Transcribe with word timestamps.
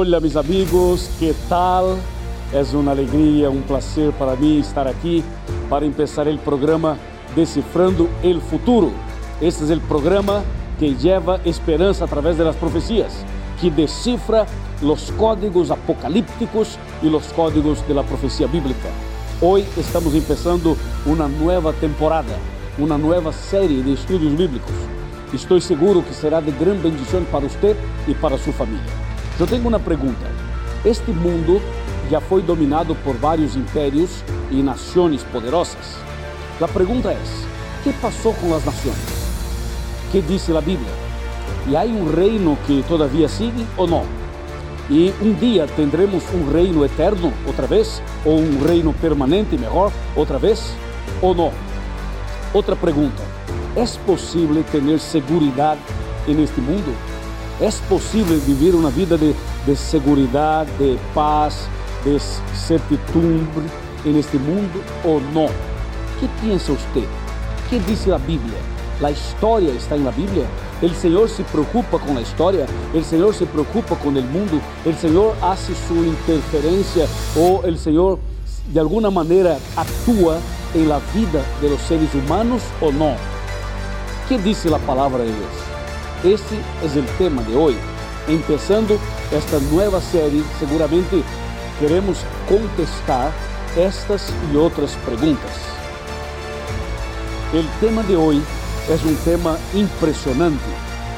Hola 0.00 0.20
mis 0.20 0.36
amigos, 0.36 1.10
¿qué 1.18 1.34
tal? 1.48 1.96
Es 2.52 2.72
una 2.72 2.92
alegría, 2.92 3.50
un 3.50 3.62
placer 3.62 4.12
para 4.12 4.36
mí 4.36 4.58
estar 4.60 4.86
aquí 4.86 5.24
para 5.68 5.86
empezar 5.86 6.28
el 6.28 6.38
programa 6.38 6.96
Decifrando 7.34 8.08
el 8.22 8.40
Futuro. 8.40 8.92
Este 9.40 9.64
es 9.64 9.70
el 9.70 9.80
programa 9.80 10.42
que 10.78 10.94
lleva 10.94 11.40
esperanza 11.44 12.04
a 12.04 12.06
través 12.06 12.38
de 12.38 12.44
las 12.44 12.54
profecías, 12.54 13.24
que 13.60 13.72
descifra 13.72 14.46
los 14.82 15.10
códigos 15.18 15.72
apocalípticos 15.72 16.78
y 17.02 17.10
los 17.10 17.24
códigos 17.32 17.86
de 17.88 17.94
la 17.94 18.04
profecía 18.04 18.46
bíblica. 18.46 18.90
Hoy 19.40 19.64
estamos 19.76 20.14
empezando 20.14 20.76
una 21.06 21.26
nueva 21.26 21.72
temporada, 21.72 22.36
una 22.78 22.96
nueva 22.96 23.32
serie 23.32 23.82
de 23.82 23.94
estudios 23.94 24.36
bíblicos. 24.36 24.70
Estoy 25.34 25.60
seguro 25.60 26.06
que 26.06 26.14
será 26.14 26.40
de 26.40 26.52
gran 26.52 26.80
bendición 26.80 27.26
para 27.32 27.46
usted 27.46 27.74
y 28.06 28.14
para 28.14 28.38
su 28.38 28.52
familia. 28.52 29.07
Yo 29.38 29.46
tengo 29.46 29.68
una 29.68 29.78
pregunta. 29.78 30.26
Este 30.84 31.12
mundo 31.12 31.60
já 32.10 32.20
foi 32.20 32.42
dominado 32.42 32.96
por 32.96 33.16
vários 33.16 33.54
impérios 33.54 34.24
e 34.50 34.60
nações 34.64 35.22
poderosas. 35.22 35.96
A 36.60 36.66
pergunta 36.66 37.12
é: 37.12 37.18
que 37.84 37.92
passou 37.92 38.34
com 38.34 38.52
as 38.52 38.64
nações? 38.64 38.96
Que 40.10 40.20
disse 40.20 40.50
a 40.56 40.60
Bíblia? 40.60 40.90
E 41.68 41.76
há 41.76 41.82
um 41.82 42.12
reino 42.12 42.58
que 42.66 42.84
todavia 42.88 43.28
sigue 43.28 43.64
ou 43.76 43.86
não? 43.86 44.04
E 44.90 45.14
um 45.22 45.32
dia 45.34 45.68
tendremos 45.68 46.24
um 46.34 46.50
reino 46.50 46.84
eterno 46.84 47.32
outra 47.46 47.68
vez? 47.68 48.02
Ou 48.24 48.40
um 48.40 48.66
reino 48.66 48.92
permanente 48.92 49.56
melhor 49.56 49.92
outra 50.16 50.38
vez? 50.38 50.74
Ou 51.22 51.32
não? 51.32 51.52
Outra 52.52 52.74
pergunta: 52.74 53.22
é 53.76 53.84
possível 54.04 54.64
ter 54.64 54.98
segurança 54.98 55.78
neste 56.26 56.60
mundo? 56.60 57.17
É 57.60 57.70
possível 57.88 58.38
viver 58.38 58.74
uma 58.74 58.90
vida 58.90 59.18
de, 59.18 59.34
de 59.66 59.76
segurança, 59.76 60.66
de 60.78 60.96
paz, 61.12 61.68
de 62.04 62.18
certidumbre 62.54 63.64
en 64.04 64.16
este 64.16 64.38
mundo 64.38 64.82
ou 65.04 65.20
não? 65.32 65.48
que 66.20 66.28
pensa 66.40 66.72
você? 66.72 67.06
que 67.68 67.78
diz 67.80 68.08
a 68.08 68.18
Bíblia? 68.18 68.58
A 69.02 69.10
história 69.10 69.70
está 69.70 69.96
na 69.96 70.10
Bíblia? 70.10 70.46
O 70.82 70.88
Senhor 70.90 71.28
se 71.28 71.42
preocupa 71.44 71.98
com 71.98 72.16
a 72.16 72.20
história? 72.20 72.66
O 72.94 73.02
Senhor 73.02 73.34
se 73.34 73.44
preocupa 73.46 73.94
com 73.96 74.08
o 74.08 74.12
mundo? 74.12 74.62
O 74.84 74.92
Senhor 74.94 75.36
hace 75.42 75.74
sua 75.86 76.06
interferência 76.06 77.08
ou 77.36 77.60
o 77.60 77.76
Senhor 77.76 78.18
de 78.66 78.78
alguma 78.78 79.10
maneira 79.10 79.58
atua 79.76 80.40
em 80.74 80.86
la 80.86 80.98
vida 81.12 81.44
de 81.60 81.68
los 81.68 81.80
seres 81.82 82.12
humanos 82.14 82.62
ou 82.80 82.92
não? 82.92 83.16
que 84.28 84.36
diz 84.36 84.66
a 84.66 84.78
palavra 84.80 85.24
de 85.24 85.32
Deus? 85.32 85.67
Este 86.24 86.56
é 86.82 86.98
o 86.98 87.16
tema 87.16 87.42
de 87.44 87.54
hoje. 87.54 87.78
Empezando 88.28 89.00
esta 89.32 89.60
nova 89.60 90.00
série, 90.00 90.44
seguramente 90.58 91.24
queremos 91.78 92.18
contestar 92.48 93.32
estas 93.76 94.28
e 94.52 94.56
outras 94.56 94.96
perguntas. 94.96 95.52
O 97.54 97.80
tema 97.80 98.02
de 98.02 98.16
hoje 98.16 98.42
é 98.88 98.94
um 98.94 99.14
tema 99.24 99.60
impressionante. 99.72 100.58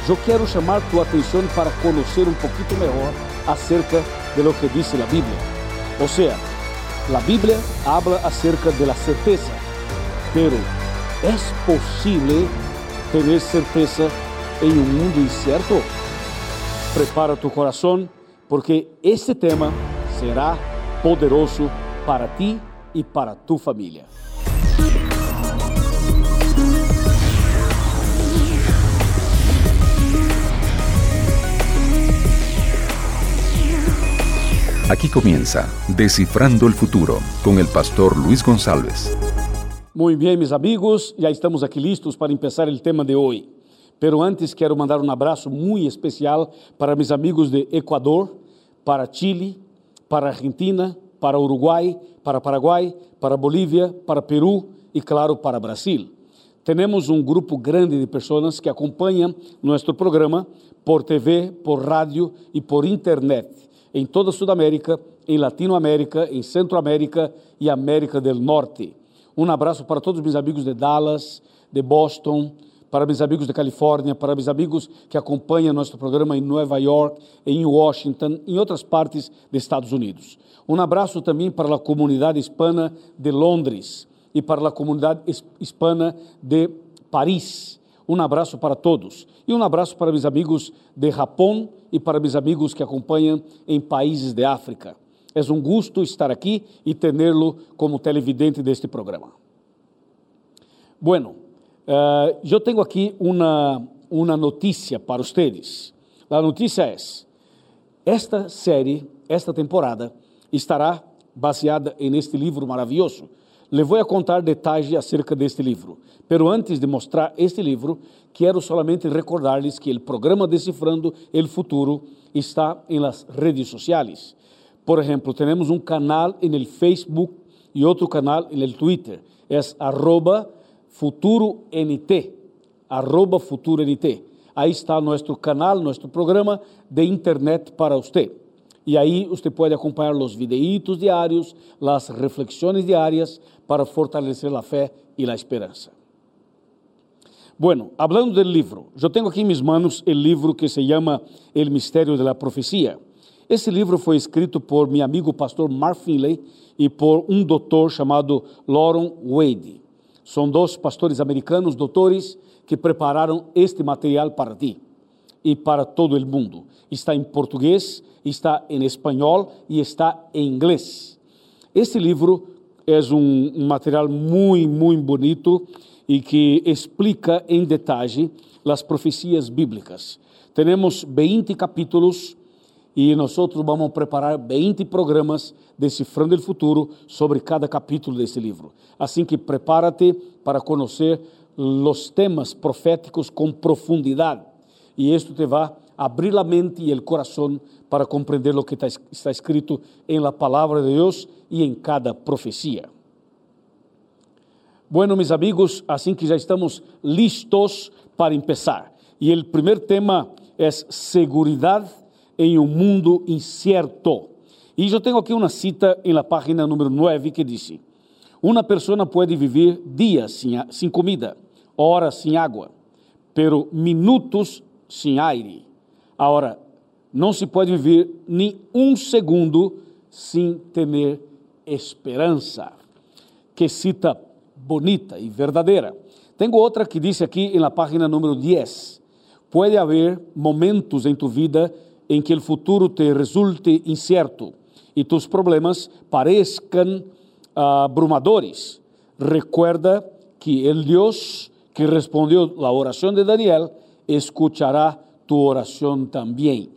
Eu 0.06 0.18
quero 0.26 0.46
chamar 0.46 0.82
tua 0.90 1.04
atenção 1.04 1.42
para 1.54 1.70
conhecer 1.82 2.28
um 2.28 2.34
pouquinho 2.34 2.80
melhor 2.80 3.12
acerca 3.46 4.02
de 4.36 4.42
lo 4.42 4.52
que 4.52 4.68
diz 4.68 4.92
a 4.92 5.06
Bíblia. 5.06 5.38
Ou 5.98 6.08
seja, 6.08 6.36
a 7.14 7.20
Bíblia 7.20 7.58
habla 7.86 8.20
acerca 8.22 8.70
de 8.70 8.84
la 8.84 8.94
certeza, 8.94 9.50
pero 10.34 10.60
é 11.22 11.32
possível 11.64 12.46
ter 13.12 13.40
certeza 13.40 14.10
em 14.62 14.72
um 14.72 14.84
mundo 14.84 15.18
incierto? 15.18 15.82
Prepara 16.92 17.36
tu 17.36 17.48
coração, 17.48 18.08
porque 18.48 18.88
este 19.02 19.34
tema 19.34 19.72
será 20.18 20.58
poderoso 21.02 21.70
para 22.04 22.28
ti 22.28 22.60
e 22.94 23.02
para 23.02 23.34
tu 23.34 23.56
família. 23.56 24.04
Aquí 34.90 35.08
comienza 35.08 35.68
Descifrando 35.88 36.66
el 36.66 36.74
Futuro 36.74 37.20
con 37.44 37.60
el 37.60 37.68
pastor 37.68 38.16
Luis 38.16 38.42
González. 38.42 39.16
Muy 39.94 40.16
bien, 40.16 40.38
mis 40.38 40.50
amigos, 40.50 41.14
ya 41.16 41.28
estamos 41.30 41.62
aquí 41.62 41.78
listos 41.78 42.16
para 42.16 42.32
empezar 42.32 42.68
el 42.68 42.82
tema 42.82 43.04
de 43.04 43.14
hoy. 43.14 43.59
Pero 44.00 44.20
antes 44.22 44.54
quero 44.54 44.76
mandar 44.76 45.00
um 45.00 45.10
abraço 45.10 45.48
muito 45.48 45.86
especial 45.86 46.50
para 46.76 46.96
meus 46.96 47.12
amigos 47.12 47.50
de 47.50 47.68
Equador, 47.70 48.34
para 48.84 49.08
Chile, 49.10 49.56
para 50.08 50.28
Argentina, 50.28 50.96
para 51.20 51.38
Uruguai, 51.38 51.96
para 52.24 52.40
Paraguai, 52.40 52.92
para 53.20 53.36
Bolívia, 53.36 53.94
para 54.06 54.20
Peru 54.20 54.70
e, 54.92 55.00
claro, 55.00 55.36
para 55.36 55.60
Brasil. 55.60 56.08
Temos 56.64 57.08
um 57.08 57.22
grupo 57.22 57.56
grande 57.56 58.00
de 58.00 58.06
pessoas 58.06 58.58
que 58.58 58.68
acompanham 58.68 59.34
nosso 59.62 59.94
programa 59.94 60.46
por 60.84 61.02
TV, 61.02 61.52
por 61.62 61.86
rádio 61.86 62.32
e 62.52 62.60
por 62.60 62.84
internet 62.84 63.70
em 63.92 64.06
toda 64.06 64.30
a 64.30 64.32
Sudamérica, 64.32 64.98
em 65.26 65.36
Latinoamérica, 65.36 66.28
em 66.30 66.42
Centroamérica 66.42 67.32
e 67.58 67.68
América 67.68 68.20
do 68.20 68.34
Norte. 68.34 68.96
Um 69.36 69.50
abraço 69.50 69.84
para 69.84 70.00
todos 70.00 70.18
os 70.18 70.24
meus 70.24 70.36
amigos 70.36 70.64
de 70.64 70.74
Dallas, 70.74 71.42
de 71.72 71.82
Boston, 71.82 72.52
para 72.90 73.06
meus 73.06 73.20
amigos 73.20 73.46
da 73.46 73.52
Califórnia, 73.52 74.14
para 74.14 74.34
meus 74.34 74.48
amigos 74.48 74.88
que 75.08 75.16
acompanham 75.16 75.72
nosso 75.72 75.96
programa 75.96 76.36
em 76.36 76.40
Nova 76.40 76.78
York, 76.78 77.22
em 77.46 77.64
Washington, 77.64 78.40
em 78.46 78.58
outras 78.58 78.82
partes 78.82 79.30
dos 79.50 79.62
Estados 79.62 79.92
Unidos. 79.92 80.38
Um 80.68 80.80
abraço 80.80 81.22
também 81.22 81.50
para 81.50 81.74
a 81.74 81.78
comunidade 81.78 82.38
hispana 82.38 82.92
de 83.18 83.30
Londres 83.30 84.08
e 84.34 84.42
para 84.42 84.68
a 84.68 84.72
comunidade 84.72 85.20
hispana 85.60 86.16
de 86.42 86.68
Paris. 87.10 87.80
Um 88.08 88.20
abraço 88.20 88.58
para 88.58 88.74
todos. 88.74 89.26
E 89.46 89.54
um 89.54 89.62
abraço 89.62 89.96
para 89.96 90.10
meus 90.10 90.24
amigos 90.24 90.72
de 90.96 91.10
Japão 91.10 91.68
e 91.92 92.00
para 92.00 92.20
meus 92.20 92.34
amigos 92.34 92.74
que 92.74 92.82
acompanham 92.82 93.42
em 93.66 93.80
países 93.80 94.32
de 94.32 94.44
África. 94.44 94.96
É 95.34 95.40
um 95.52 95.60
gosto 95.60 96.02
estar 96.02 96.30
aqui 96.30 96.64
e 96.84 96.92
tê-lo 96.92 97.56
como 97.76 97.98
televidente 98.00 98.62
deste 98.62 98.88
programa. 98.88 99.28
Bueno, 101.00 101.36
Uh, 101.90 102.38
eu 102.48 102.60
tenho 102.60 102.80
aqui 102.80 103.16
uma, 103.18 103.84
uma 104.08 104.36
notícia 104.36 105.00
para 105.00 105.24
vocês. 105.24 105.92
A 106.30 106.40
notícia 106.40 106.84
é: 106.84 106.94
esta 108.06 108.48
série, 108.48 109.10
esta 109.28 109.52
temporada, 109.52 110.14
estará 110.52 111.02
baseada 111.34 111.96
neste 111.98 112.36
livro 112.36 112.64
maravilhoso. 112.64 113.28
Le 113.72 113.82
vou 113.82 113.98
a 113.98 114.04
contar 114.04 114.40
detalhes 114.40 114.94
acerca 114.94 115.34
deste 115.34 115.64
livro. 115.64 115.98
Pero 116.28 116.48
antes 116.48 116.78
de 116.78 116.86
mostrar 116.86 117.34
este 117.36 117.60
livro, 117.60 117.98
quero 118.32 118.60
solamente 118.60 119.08
recordar-lhes 119.08 119.80
que 119.80 119.90
o 119.90 119.98
programa 119.98 120.46
Decifrando 120.46 121.12
el 121.32 121.48
Futuro 121.48 122.04
está 122.32 122.84
em 122.88 123.00
las 123.00 123.26
redes 123.28 123.66
sociais. 123.66 124.36
Por 124.86 125.00
exemplo, 125.00 125.34
temos 125.34 125.70
um 125.70 125.78
canal 125.80 126.36
no 126.40 126.64
Facebook 126.66 127.34
e 127.74 127.84
outro 127.84 128.06
canal 128.06 128.46
no 128.48 128.72
Twitter. 128.74 129.20
É 129.48 129.58
arroba 129.80 130.48
Futuro 130.90 131.64
NT, 131.72 132.32
arroba 132.88 133.38
Futuro 133.38 133.82
NT. 133.82 134.24
Aí 134.54 134.70
está 134.70 135.00
nosso 135.00 135.34
canal, 135.36 135.80
nosso 135.80 136.08
programa 136.08 136.60
de 136.90 137.04
internet 137.04 137.72
para 137.72 137.96
você. 137.96 138.30
E 138.86 138.98
aí 138.98 139.26
você 139.26 139.48
pode 139.50 139.72
acompanhar 139.72 140.14
os 140.14 140.34
videitos 140.34 140.98
diários, 140.98 141.54
as 141.80 142.08
reflexões 142.08 142.84
diárias 142.84 143.40
para 143.66 143.86
fortalecer 143.86 144.52
a 144.54 144.62
fé 144.62 144.92
e 145.16 145.30
a 145.30 145.34
esperança. 145.34 145.92
Bueno, 147.58 147.92
hablando 147.96 148.34
del 148.34 148.50
livro, 148.50 148.86
eu 149.00 149.10
tenho 149.10 149.28
aqui 149.28 149.42
em 149.42 149.44
minhas 149.44 149.60
mãos 149.60 150.02
o 150.06 150.10
livro 150.10 150.54
que 150.54 150.68
se 150.68 150.86
chama 150.86 151.22
El 151.54 151.70
Mistério 151.70 152.16
de 152.16 152.22
la. 152.22 152.36
Esse 153.48 153.70
livro 153.70 153.98
foi 153.98 154.16
escrito 154.16 154.60
por 154.60 154.88
meu 154.88 155.04
amigo 155.04 155.32
pastor 155.32 155.68
Mark 155.68 155.98
Finley 155.98 156.40
e 156.78 156.88
por 156.88 157.26
um 157.28 157.44
doutor 157.44 157.90
chamado 157.90 158.44
Lauren 158.66 159.12
Wade. 159.22 159.80
São 160.30 160.48
dois 160.48 160.76
pastores 160.76 161.18
americanos, 161.20 161.74
doutores, 161.74 162.38
que 162.64 162.76
prepararam 162.76 163.46
este 163.52 163.82
material 163.82 164.30
para 164.30 164.54
ti 164.54 164.80
e 165.42 165.56
para 165.56 165.84
todo 165.84 166.16
o 166.16 166.24
mundo. 166.24 166.66
Está 166.88 167.16
em 167.16 167.24
português, 167.24 168.00
está 168.24 168.64
em 168.70 168.84
espanhol 168.84 169.50
e 169.68 169.80
está 169.80 170.24
em 170.32 170.46
inglês. 170.46 171.18
Este 171.74 171.98
livro 171.98 172.46
é 172.86 173.00
um, 173.12 173.66
material 173.66 174.08
muito, 174.08 174.68
muito 174.68 175.02
bonito 175.02 175.66
e 176.08 176.20
que 176.20 176.62
explica 176.64 177.44
em 177.48 177.64
detalhe 177.64 178.30
as 178.64 178.82
profecias 178.84 179.48
bíblicas. 179.48 180.20
Temos 180.54 181.04
20 181.08 181.56
capítulos 181.56 182.36
e 182.94 183.14
nós 183.14 183.36
vamos 183.36 183.90
preparar 183.92 184.38
20 184.38 184.84
programas 184.84 185.54
decifrando 185.78 186.34
o 186.34 186.40
futuro 186.40 186.90
sobre 187.06 187.40
cada 187.40 187.68
capítulo 187.68 188.16
desse 188.16 188.40
livro. 188.40 188.72
Assim 188.98 189.24
que 189.24 189.38
prepara-te 189.38 190.12
para 190.44 190.60
conhecer 190.60 191.20
os 191.56 192.10
temas 192.10 192.52
proféticos 192.52 193.30
com 193.30 193.52
profundidade 193.52 194.42
e 194.96 195.14
isto 195.14 195.34
te 195.34 195.46
vai 195.46 195.70
abrir 195.96 196.32
la 196.32 196.44
mente 196.44 196.82
y 196.82 196.90
el 196.90 197.04
corazón 197.04 197.60
para 197.88 198.06
comprender 198.06 198.54
lo 198.54 198.64
que 198.64 198.76
está 199.10 199.30
escrito 199.30 199.80
en 200.08 200.22
la 200.22 200.32
palabra 200.32 200.82
de 200.82 200.92
Dios 200.92 201.28
y 201.48 201.62
en 201.64 201.74
cada 201.74 202.14
profecía. 202.14 202.88
Bueno, 204.88 205.14
mis 205.14 205.30
amigos, 205.30 205.84
assim 205.86 206.14
que 206.14 206.26
já 206.26 206.34
estamos 206.34 206.82
listos 207.02 207.92
para 208.16 208.34
empezar. 208.34 208.92
E 209.20 209.32
o 209.32 209.44
primeiro 209.44 209.80
tema 209.80 210.28
é 210.58 210.70
segurança 210.70 211.94
em 212.40 212.58
um 212.58 212.66
mundo 212.66 213.22
incierto. 213.26 214.30
E 214.74 214.90
eu 214.90 214.98
tenho 214.98 215.18
aqui 215.18 215.34
uma 215.34 215.50
cita 215.50 216.00
em 216.02 216.10
la 216.10 216.24
página 216.24 216.66
número 216.66 216.88
9 216.88 217.30
que 217.30 217.44
diz: 217.44 217.74
Uma 218.42 218.64
pessoa 218.64 219.04
pode 219.04 219.36
viver 219.36 219.78
dias 219.84 220.32
sem, 220.32 220.58
sem 220.70 220.88
comida, 220.88 221.36
horas 221.76 222.14
sem 222.14 222.38
água, 222.38 222.70
pero 223.34 223.68
minutos 223.70 224.62
sem 224.88 225.18
aire. 225.18 225.66
Agora, 226.16 226.58
não 227.12 227.30
se 227.30 227.46
pode 227.46 227.76
viver 227.76 228.10
nem 228.26 228.58
um 228.72 228.96
segundo 228.96 229.76
sem 230.08 230.54
ter 230.72 231.20
esperança. 231.66 232.72
Que 233.54 233.68
cita 233.68 234.18
bonita 234.56 235.18
e 235.18 235.28
verdadeira. 235.28 235.94
Tenho 236.38 236.54
outra 236.54 236.86
que 236.86 236.98
diz 236.98 237.20
aqui 237.20 237.58
na 237.58 237.70
página 237.70 238.08
número 238.08 238.34
10. 238.34 238.98
Pode 239.50 239.76
haver 239.76 240.18
momentos 240.34 241.04
em 241.04 241.14
tu 241.14 241.28
vida 241.28 241.70
em 242.10 242.20
que 242.20 242.34
o 242.34 242.40
futuro 242.40 242.88
te 242.88 243.14
resulte 243.14 243.82
incerto 243.86 244.52
e 244.96 245.04
tus 245.04 245.28
problemas 245.28 245.88
parezcan 246.10 247.04
abrumadores. 247.54 248.82
Recuerda 249.16 250.04
que 250.40 250.68
el 250.68 250.84
Dios 250.84 251.52
que 251.72 251.86
respondió 251.86 252.52
la 252.58 252.72
oración 252.72 253.14
de 253.14 253.24
Daniel 253.24 253.70
escuchará 254.08 254.98
tu 255.26 255.38
oração 255.38 256.04
também. 256.06 256.68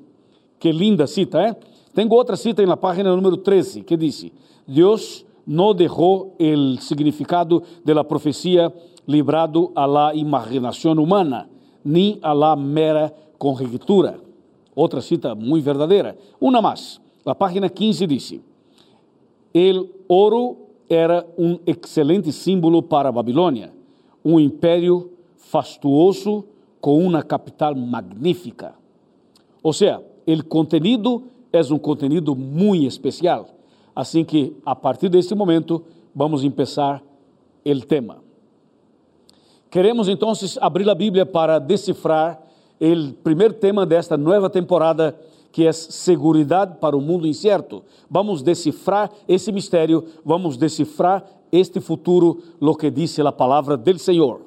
Que 0.59 0.71
linda 0.71 1.07
cita, 1.07 1.41
¿eh? 1.41 1.56
Tenho 1.95 2.13
outra 2.13 2.35
cita 2.35 2.63
na 2.65 2.77
página 2.77 3.15
número 3.15 3.38
13 3.38 3.81
que 3.81 3.97
diz: 3.97 4.31
Deus 4.68 5.25
não 5.45 5.74
deixou 5.74 6.35
o 6.39 6.81
significado 6.81 7.63
de 7.83 7.94
la 7.94 8.03
profecía 8.03 8.71
librado 9.07 9.71
a 9.75 9.88
la 9.88 10.15
imaginación 10.15 11.00
humana, 11.00 11.50
ni 11.83 12.19
a 12.21 12.33
la 12.33 12.56
mera 12.56 13.13
conjectura. 13.38 14.19
Outra 14.75 15.02
cita 15.02 15.36
muito 15.36 15.64
verdadeira. 15.64 16.18
Uma 16.40 16.62
mais. 16.62 17.00
A 17.25 17.36
página 17.36 17.70
15 17.70 18.08
diz: 18.08 18.40
El 19.54 19.88
oro 20.08 20.58
era 20.90 21.25
um 21.38 21.60
excelente 21.66 22.31
símbolo 22.31 22.81
para 22.81 23.10
a 23.10 23.12
Babilônia, 23.12 23.72
um 24.24 24.40
império 24.40 25.12
fastuoso 25.38 26.46
com 26.81 27.06
uma 27.06 27.24
capital 27.24 27.75
magnífica. 27.75 28.75
Ou 29.62 29.72
seja, 29.72 30.04
o 30.28 30.44
contenido 30.44 31.24
é 31.52 31.62
um 31.72 31.78
contenido 31.78 32.36
muito 32.36 32.86
especial. 32.86 33.48
Assim 33.96 34.26
que, 34.26 34.56
a 34.66 34.76
partir 34.76 35.08
deste 35.08 35.36
momento, 35.36 35.84
vamos 36.16 36.42
começar 36.42 37.02
o 37.66 37.81
tema. 37.81 38.18
Queremos 39.69 40.08
então 40.08 40.31
abrir 40.62 40.90
a 40.90 40.96
Bíblia 40.96 41.26
para 41.26 41.58
decifrar 41.58 42.43
o 42.80 43.14
primeiro 43.24 43.54
tema 43.54 43.86
desta 43.86 44.18
nova 44.18 44.50
temporada, 44.50 45.18
que 45.52 45.68
é 45.68 45.72
segurança 45.72 46.68
para 46.68 46.98
o 46.98 47.02
mundo 47.02 47.28
incerto. 47.28 47.84
Vamos 48.10 48.42
decifrar 48.42 49.12
esse 49.28 49.52
mistério, 49.52 50.04
vamos 50.25 50.58
decifrar 50.58 51.24
este 51.52 51.80
futuro, 51.80 52.42
lo 52.60 52.75
que 52.75 52.90
diz 52.90 53.20
a 53.20 53.31
palavra 53.31 53.78
del 53.78 54.00
Senhor. 54.00 54.42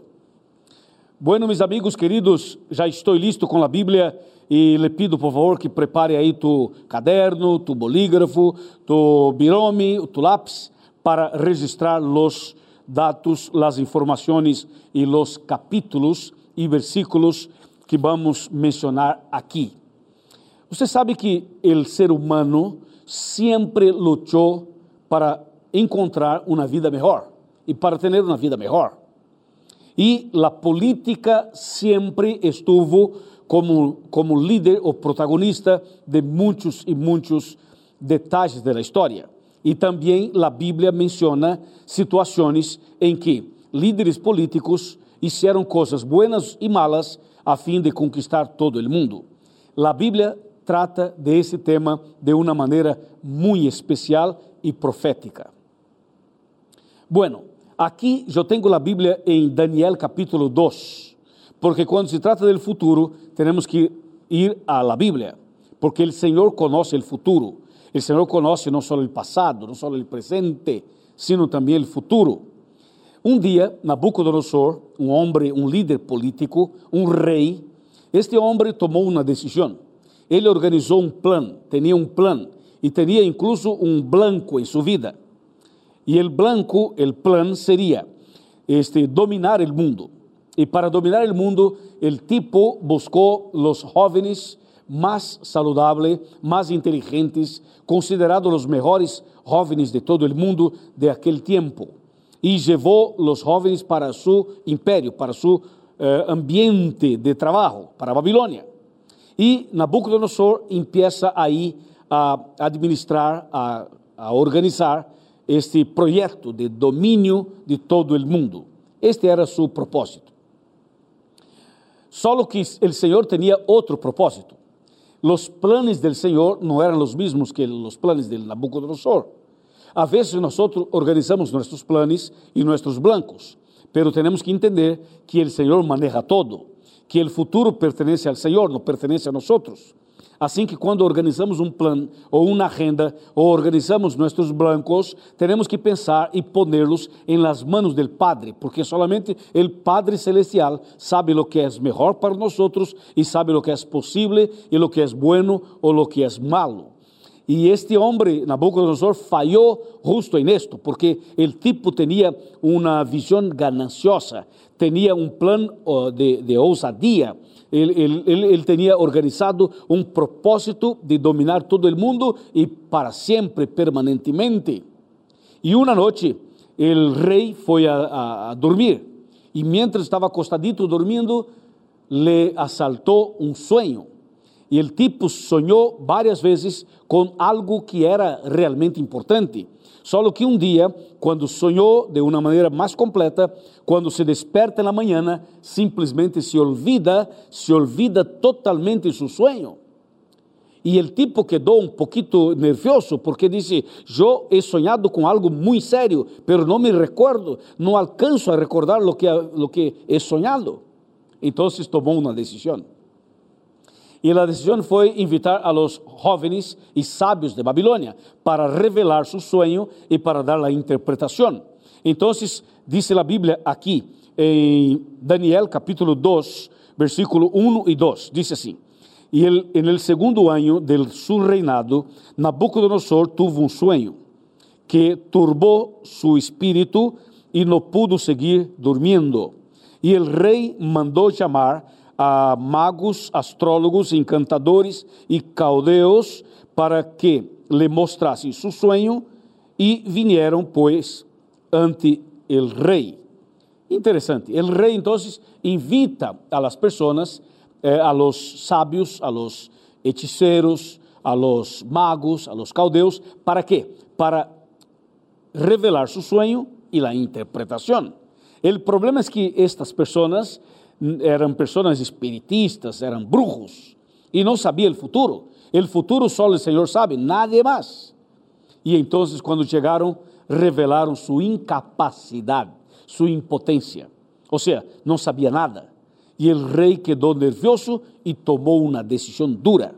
Bueno, 1.18 1.46
mis 1.46 1.60
amigos 1.62 1.96
queridos, 1.96 2.58
já 2.70 2.86
estou 2.86 3.14
listo 3.14 3.46
com 3.46 3.62
a 3.62 3.68
Bíblia 3.68 4.18
e 4.50 4.76
le 4.76 4.90
pido, 4.90 5.16
por 5.16 5.32
favor, 5.32 5.58
que 5.58 5.68
prepare 5.68 6.16
aí 6.16 6.32
tu 6.32 6.72
caderno, 6.88 7.58
tu 7.58 7.74
bolígrafo, 7.74 8.54
tu 8.84 9.32
birome, 9.32 10.06
tu 10.12 10.20
lápis, 10.20 10.70
para 11.02 11.30
registrar 11.36 12.02
os 12.02 12.54
dados, 12.86 13.50
as 13.54 13.78
informações 13.78 14.66
e 14.92 15.06
os 15.06 15.36
capítulos 15.36 16.34
e 16.56 16.68
versículos 16.68 17.48
que 17.86 17.96
vamos 17.96 18.48
mencionar 18.48 19.26
aqui. 19.30 19.72
Você 20.68 20.86
sabe 20.86 21.14
que 21.14 21.44
o 21.62 21.84
ser 21.84 22.10
humano 22.10 22.78
sempre 23.06 23.92
lutou 23.92 24.74
para 25.08 25.42
encontrar 25.72 26.42
uma 26.46 26.66
vida 26.66 26.90
melhor 26.90 27.28
e 27.66 27.74
para 27.74 27.98
ter 27.98 28.08
uma 28.20 28.36
vida 28.36 28.56
melhor. 28.56 28.96
E 29.96 30.30
a 30.34 30.50
política 30.50 31.48
sempre 31.54 32.40
estuvo 32.42 33.14
como, 33.46 33.98
como 34.10 34.38
líder 34.38 34.80
ou 34.82 34.92
protagonista 34.92 35.82
de 36.06 36.20
muitos 36.20 36.82
e 36.86 36.94
muitos 36.94 37.56
detalhes 38.00 38.60
da 38.60 38.78
história. 38.80 39.28
E 39.64 39.74
também 39.74 40.32
a 40.34 40.50
Bíblia 40.50 40.92
menciona 40.92 41.60
situações 41.86 42.78
em 43.00 43.16
que 43.16 43.50
líderes 43.72 44.18
políticos 44.18 44.98
fizeram 45.20 45.64
coisas 45.64 46.04
buenas 46.04 46.56
e 46.60 46.68
malas 46.68 47.18
a 47.46 47.56
fim 47.56 47.80
de 47.80 47.92
conquistar 47.92 48.48
todo 48.48 48.80
o 48.80 48.90
mundo. 48.90 49.24
A 49.76 49.92
Bíblia 49.92 50.36
trata 50.64 51.14
de 51.16 51.38
esse 51.38 51.56
tema 51.56 52.00
de 52.20 52.34
uma 52.34 52.52
maneira 52.52 53.00
muito 53.22 53.68
especial 53.68 54.42
e 54.64 54.72
profética. 54.72 55.48
Bueno, 57.08 57.44
aqui 57.78 58.26
eu 58.34 58.44
tenho 58.44 58.74
a 58.74 58.78
Bíblia 58.80 59.22
em 59.24 59.48
Daniel 59.48 59.96
capítulo 59.96 60.48
2. 60.48 61.14
Porque 61.60 61.86
quando 61.86 62.08
se 62.08 62.18
trata 62.18 62.44
del 62.44 62.58
futuro, 62.58 63.12
temos 63.36 63.64
que 63.64 63.92
ir 64.28 64.58
a 64.66 64.82
la 64.82 64.96
Biblia, 64.96 65.38
porque 65.78 66.02
el 66.02 66.12
Señor 66.12 66.54
conoce 66.56 66.96
el 66.96 67.02
futuro. 67.02 67.58
El 67.94 68.02
Señor 68.02 68.26
conoce 68.26 68.70
no 68.72 68.82
solo 68.82 69.02
el 69.02 69.10
pasado, 69.10 69.68
no 69.68 69.74
solo 69.74 69.96
el 69.96 70.04
presente, 70.04 70.84
sino 71.14 71.48
también 71.48 71.78
el 71.78 71.86
futuro. 71.86 72.55
Um 73.28 73.40
dia, 73.40 73.76
Nabucodonosor, 73.82 74.82
um 75.00 75.08
homem, 75.08 75.52
um 75.52 75.68
líder 75.68 75.98
político, 75.98 76.70
um 76.92 77.06
rei, 77.06 77.60
este 78.12 78.38
homem 78.38 78.72
tomou 78.72 79.02
uma 79.02 79.24
decisão. 79.24 79.80
Ele 80.30 80.48
organizou 80.48 81.02
um 81.02 81.10
plano, 81.10 81.56
tinha 81.68 81.96
um 81.96 82.04
plano 82.04 82.50
e 82.80 82.88
tinha 82.88 83.24
incluso 83.24 83.76
um 83.82 84.00
blanco 84.00 84.60
em 84.60 84.64
sua 84.64 84.84
vida. 84.84 85.18
E 86.06 86.20
o 86.20 86.30
blanco, 86.30 86.94
o 86.96 87.12
plano 87.14 87.56
seria 87.56 88.06
este 88.68 89.08
dominar 89.08 89.60
o 89.60 89.74
mundo. 89.74 90.08
Y 90.56 90.64
para 90.64 90.88
dominar 90.88 91.24
el 91.24 91.34
mundo, 91.34 91.78
el 92.00 92.22
tipo 92.22 92.78
buscó 92.80 93.50
los 93.52 93.82
jóvenes 93.82 94.56
más 94.88 95.40
saludables, 95.42 96.20
más 96.40 96.70
inteligentes, 96.70 97.60
considerados 97.86 98.52
los 98.52 98.68
mejores 98.68 99.24
jóvenes 99.42 99.92
de 99.92 100.00
todo 100.00 100.24
el 100.24 100.36
mundo 100.36 100.72
de 100.94 101.10
aquel 101.10 101.42
tiempo. 101.42 101.88
Y 102.46 102.58
llevó 102.58 103.16
los 103.18 103.42
jóvenes 103.42 103.82
para 103.82 104.12
su 104.12 104.46
imperio, 104.66 105.10
para 105.16 105.32
su 105.32 105.60
eh, 105.98 106.24
ambiente 106.28 107.16
de 107.16 107.34
trabajo, 107.34 107.90
para 107.96 108.12
Babilonia. 108.12 108.64
Y 109.36 109.66
Nabucodonosor 109.72 110.64
empieza 110.70 111.32
ahí 111.34 111.74
a 112.08 112.40
administrar, 112.60 113.48
a, 113.52 113.88
a 114.16 114.32
organizar 114.32 115.12
este 115.44 115.84
proyecto 115.84 116.52
de 116.52 116.68
dominio 116.68 117.48
de 117.66 117.78
todo 117.78 118.14
el 118.14 118.24
mundo. 118.24 118.64
Este 119.00 119.26
era 119.26 119.44
su 119.44 119.68
propósito. 119.68 120.30
Só 122.08 122.46
que 122.46 122.60
o 122.60 122.92
Senhor 122.92 123.26
tinha 123.26 123.58
outro 123.66 123.98
propósito. 123.98 124.54
Os 125.20 125.48
planos 125.48 125.98
do 125.98 126.14
Senhor 126.14 126.62
não 126.62 126.80
eram 126.80 127.02
os 127.02 127.12
mesmos 127.12 127.50
que 127.50 127.64
os 127.64 127.96
planos 127.96 128.28
de 128.28 128.38
Nabucodonosor. 128.38 129.26
A 129.96 130.04
vezes 130.04 130.34
nós 130.34 130.58
organizamos 130.92 131.50
nossos 131.50 131.82
planos 131.82 132.30
e 132.54 132.62
nossos 132.62 132.98
blancos, 132.98 133.56
pero 133.94 134.12
temos 134.12 134.42
que 134.42 134.50
entender 134.50 135.00
que 135.26 135.40
o 135.40 135.48
Senhor 135.48 135.82
maneja 135.82 136.22
todo, 136.22 136.66
que 137.08 137.22
o 137.22 137.30
futuro 137.30 137.72
pertence 137.72 138.28
ao 138.28 138.34
Senhor, 138.34 138.68
não 138.68 138.78
pertence 138.78 139.26
a 139.26 139.32
nós. 139.32 139.48
Assim 140.38 140.66
que 140.66 140.76
quando 140.76 141.02
organizamos 141.02 141.60
um 141.60 141.70
plano 141.70 142.10
ou 142.30 142.46
uma 142.46 142.66
agenda 142.66 143.16
ou 143.34 143.46
organizamos 143.46 144.16
nossos 144.16 144.50
blancos, 144.50 145.16
temos 145.38 145.66
que 145.66 145.78
pensar 145.78 146.28
e 146.34 146.42
ponerlos 146.42 147.08
em 147.26 147.38
las 147.38 147.64
manos 147.64 147.94
del 147.94 148.10
Padre, 148.10 148.52
porque 148.52 148.84
solamente 148.84 149.34
o 149.54 149.70
Padre 149.82 150.18
celestial 150.18 150.82
sabe 150.98 151.32
o 151.32 151.42
que 151.46 151.60
é 151.60 151.70
melhor 151.80 152.16
para 152.16 152.34
nós 152.34 152.54
e 153.16 153.24
sabe 153.24 153.54
o 153.54 153.62
que 153.62 153.70
é 153.70 153.76
possível 153.86 154.46
e 154.70 154.76
o 154.76 154.88
que 154.90 155.00
é 155.00 155.06
bueno 155.06 155.62
ou 155.80 155.96
o 155.96 156.06
que 156.06 156.22
é 156.22 156.28
malo. 156.38 156.95
E 157.48 157.68
este 157.68 157.96
homem, 157.96 158.44
Nabucodonosor, 158.44 159.14
falhou 159.14 160.00
justo 160.04 160.36
en 160.36 160.48
esto, 160.48 160.78
porque 160.78 161.20
o 161.38 161.52
tipo 161.52 161.92
tinha 161.92 162.34
uma 162.60 163.04
visão 163.04 163.48
gananciosa, 163.50 164.46
tinha 164.76 165.14
um 165.14 165.28
plano 165.28 165.72
de, 166.12 166.42
de 166.42 166.58
ousadia, 166.58 167.36
ele, 167.70 168.64
tinha 168.64 168.96
organizado 168.98 169.70
um 169.88 170.02
propósito 170.02 170.98
de 171.02 171.18
dominar 171.18 171.62
todo 171.64 171.88
o 171.88 171.96
mundo 171.96 172.34
e 172.52 172.66
para 172.66 173.12
sempre, 173.12 173.66
permanentemente. 173.66 174.82
E 175.62 175.74
uma 175.74 175.94
noite, 175.94 176.36
o 176.76 177.12
rei 177.12 177.54
foi 177.54 177.86
a, 177.86 177.94
a, 177.94 178.50
a 178.50 178.54
dormir 178.54 179.02
e, 179.54 179.62
mientras 179.62 180.02
estava 180.04 180.26
acostadito 180.26 180.86
dormindo, 180.86 181.46
le 182.10 182.52
assaltou 182.56 183.36
um 183.38 183.54
sonho. 183.54 184.15
E 184.70 184.80
o 184.80 184.88
tipo 184.88 185.28
sonhou 185.28 186.02
várias 186.04 186.40
vezes 186.40 186.84
com 187.06 187.34
algo 187.38 187.82
que 187.82 188.04
era 188.04 188.40
realmente 188.44 189.00
importante. 189.00 189.66
Só 190.02 190.28
que 190.30 190.44
um 190.46 190.56
dia, 190.56 190.88
quando 191.18 191.48
sonhou 191.48 192.08
de 192.08 192.20
uma 192.20 192.40
maneira 192.40 192.70
mais 192.70 192.94
completa, 192.94 193.52
quando 193.84 194.10
se 194.10 194.24
desperta 194.24 194.82
na 194.82 194.92
manhã, 194.92 195.42
simplesmente 195.60 196.40
se 196.42 196.58
olvida, 196.58 197.28
se 197.50 197.72
olvida 197.72 198.24
totalmente 198.24 199.12
seu 199.12 199.28
sonho. 199.28 199.78
E 200.84 201.00
o 201.00 201.08
tipo 201.08 201.44
quedou 201.44 201.82
um 201.82 201.88
pouquinho 201.88 202.54
nervioso 202.54 203.18
porque 203.18 203.48
disse: 203.48 203.84
Eu 204.16 204.46
he 204.48 204.62
sonhado 204.62 205.10
com 205.10 205.26
algo 205.26 205.50
muito 205.50 205.84
sério, 205.84 206.24
pero 206.46 206.64
não 206.64 206.78
me 206.78 206.92
recuerdo, 206.92 207.58
não 207.76 207.96
alcanço 207.96 208.52
a 208.52 208.56
recordar 208.56 209.02
lo 209.02 209.16
que, 209.16 209.28
lo 209.28 209.68
que 209.68 209.94
he 210.06 210.20
sonhado. 210.20 210.82
Então 211.42 211.68
tomou 211.90 212.16
uma 212.16 212.32
decisão. 212.32 212.95
E 214.26 214.32
a 214.32 214.44
decisão 214.44 214.82
foi 214.82 215.22
invitar 215.22 215.60
a 215.62 215.70
los 215.70 216.02
jóvenes 216.20 216.76
e 216.96 217.04
sábios 217.04 217.54
de 217.54 217.62
Babilônia 217.62 218.16
para 218.42 218.66
revelar 218.66 219.24
seu 219.24 219.38
sonho 219.38 219.88
e 220.10 220.18
para 220.18 220.42
dar 220.42 220.60
a 220.64 220.72
interpretação. 220.72 221.62
Então, 222.04 222.32
diz 222.84 223.10
a 223.12 223.22
Bíblia 223.22 223.60
aqui, 223.64 224.02
em 224.36 225.00
Daniel 225.22 225.68
capítulo 225.68 226.16
2, 226.16 226.70
versículo 226.98 227.52
1 227.54 227.88
e 227.88 227.94
2, 227.94 228.30
diz 228.34 228.50
assim: 228.50 228.76
E 229.32 229.44
el, 229.44 229.70
en 229.72 229.86
el 229.86 230.00
segundo 230.00 230.50
ano 230.50 230.80
del 230.80 231.12
su 231.12 231.38
reinado, 231.38 232.06
Nabucodonosor 232.36 233.28
tuvo 233.28 233.62
um 233.62 233.68
sonho 233.68 234.16
que 234.88 235.14
turbou 235.30 236.00
su 236.02 236.36
espírito 236.36 237.14
e 237.54 237.64
não 237.64 237.80
pudo 237.80 238.18
seguir 238.18 238.72
durmiendo. 238.76 239.54
E 240.02 240.12
el 240.12 240.26
rei 240.26 240.76
mandou 240.80 241.30
chamar 241.30 241.95
a 242.16 242.56
magos, 242.56 243.30
astrólogos, 243.32 244.12
encantadores 244.12 245.06
e 245.28 245.40
caldeus 245.40 246.44
para 246.74 247.02
que 247.02 247.50
lhe 247.70 247.88
mostrassem 247.88 248.52
seu 248.52 248.70
sonho 248.70 249.24
e 249.78 250.02
vieram, 250.06 250.64
pois, 250.64 251.26
ante 251.70 252.22
el 252.48 252.70
rei. 252.70 253.18
Interessante. 253.90 254.52
El 254.56 254.68
rei, 254.68 254.94
então, 254.94 255.16
invita 255.62 256.36
a 256.50 256.58
las 256.58 256.76
pessoas, 256.76 257.42
eh, 257.82 258.00
a 258.00 258.12
los 258.12 258.66
sábios, 258.66 259.20
a 259.22 259.30
los 259.30 259.70
hechiceros, 260.02 261.00
a 261.22 261.34
los 261.34 261.84
magos, 261.84 262.48
a 262.48 262.54
los 262.54 262.72
caldeus, 262.72 263.20
para 263.44 263.62
quê? 263.62 263.86
Para 264.16 264.48
revelar 265.54 266.08
seu 266.08 266.22
sonho 266.22 266.68
e 266.92 267.04
a 267.04 267.14
interpretação. 267.14 268.12
O 268.62 268.80
problema 268.80 269.20
é 269.20 269.24
que 269.24 269.54
estas 269.56 269.92
pessoas 269.92 270.60
eram 271.20 271.52
pessoas 271.52 272.00
espiritistas, 272.00 273.02
eram 273.02 273.24
brujos, 273.24 273.96
e 274.32 274.42
não 274.42 274.56
sabiam 274.56 274.92
o 274.92 274.94
futuro. 274.94 275.48
O 275.72 275.86
futuro 275.86 276.28
só 276.28 276.48
o 276.48 276.58
Senhor 276.58 276.88
sabe, 276.88 277.16
nada 277.16 277.62
mais. 277.62 278.14
E 278.84 278.96
então, 278.96 279.24
quando 279.42 279.64
chegaram, 279.64 280.16
revelaram 280.48 281.14
sua 281.14 281.42
incapacidade, 281.42 282.70
sua 283.06 283.28
impotência. 283.30 284.10
Ou 284.50 284.58
seja, 284.58 284.84
não 285.04 285.18
sabia 285.18 285.50
nada. 285.50 285.90
E 286.38 286.52
o 286.52 286.66
rei 286.66 286.96
quedou 286.96 287.34
nervioso 287.34 288.00
e 288.24 288.32
tomou 288.32 288.82
uma 288.84 289.02
decisão 289.02 289.50
dura. 289.50 289.94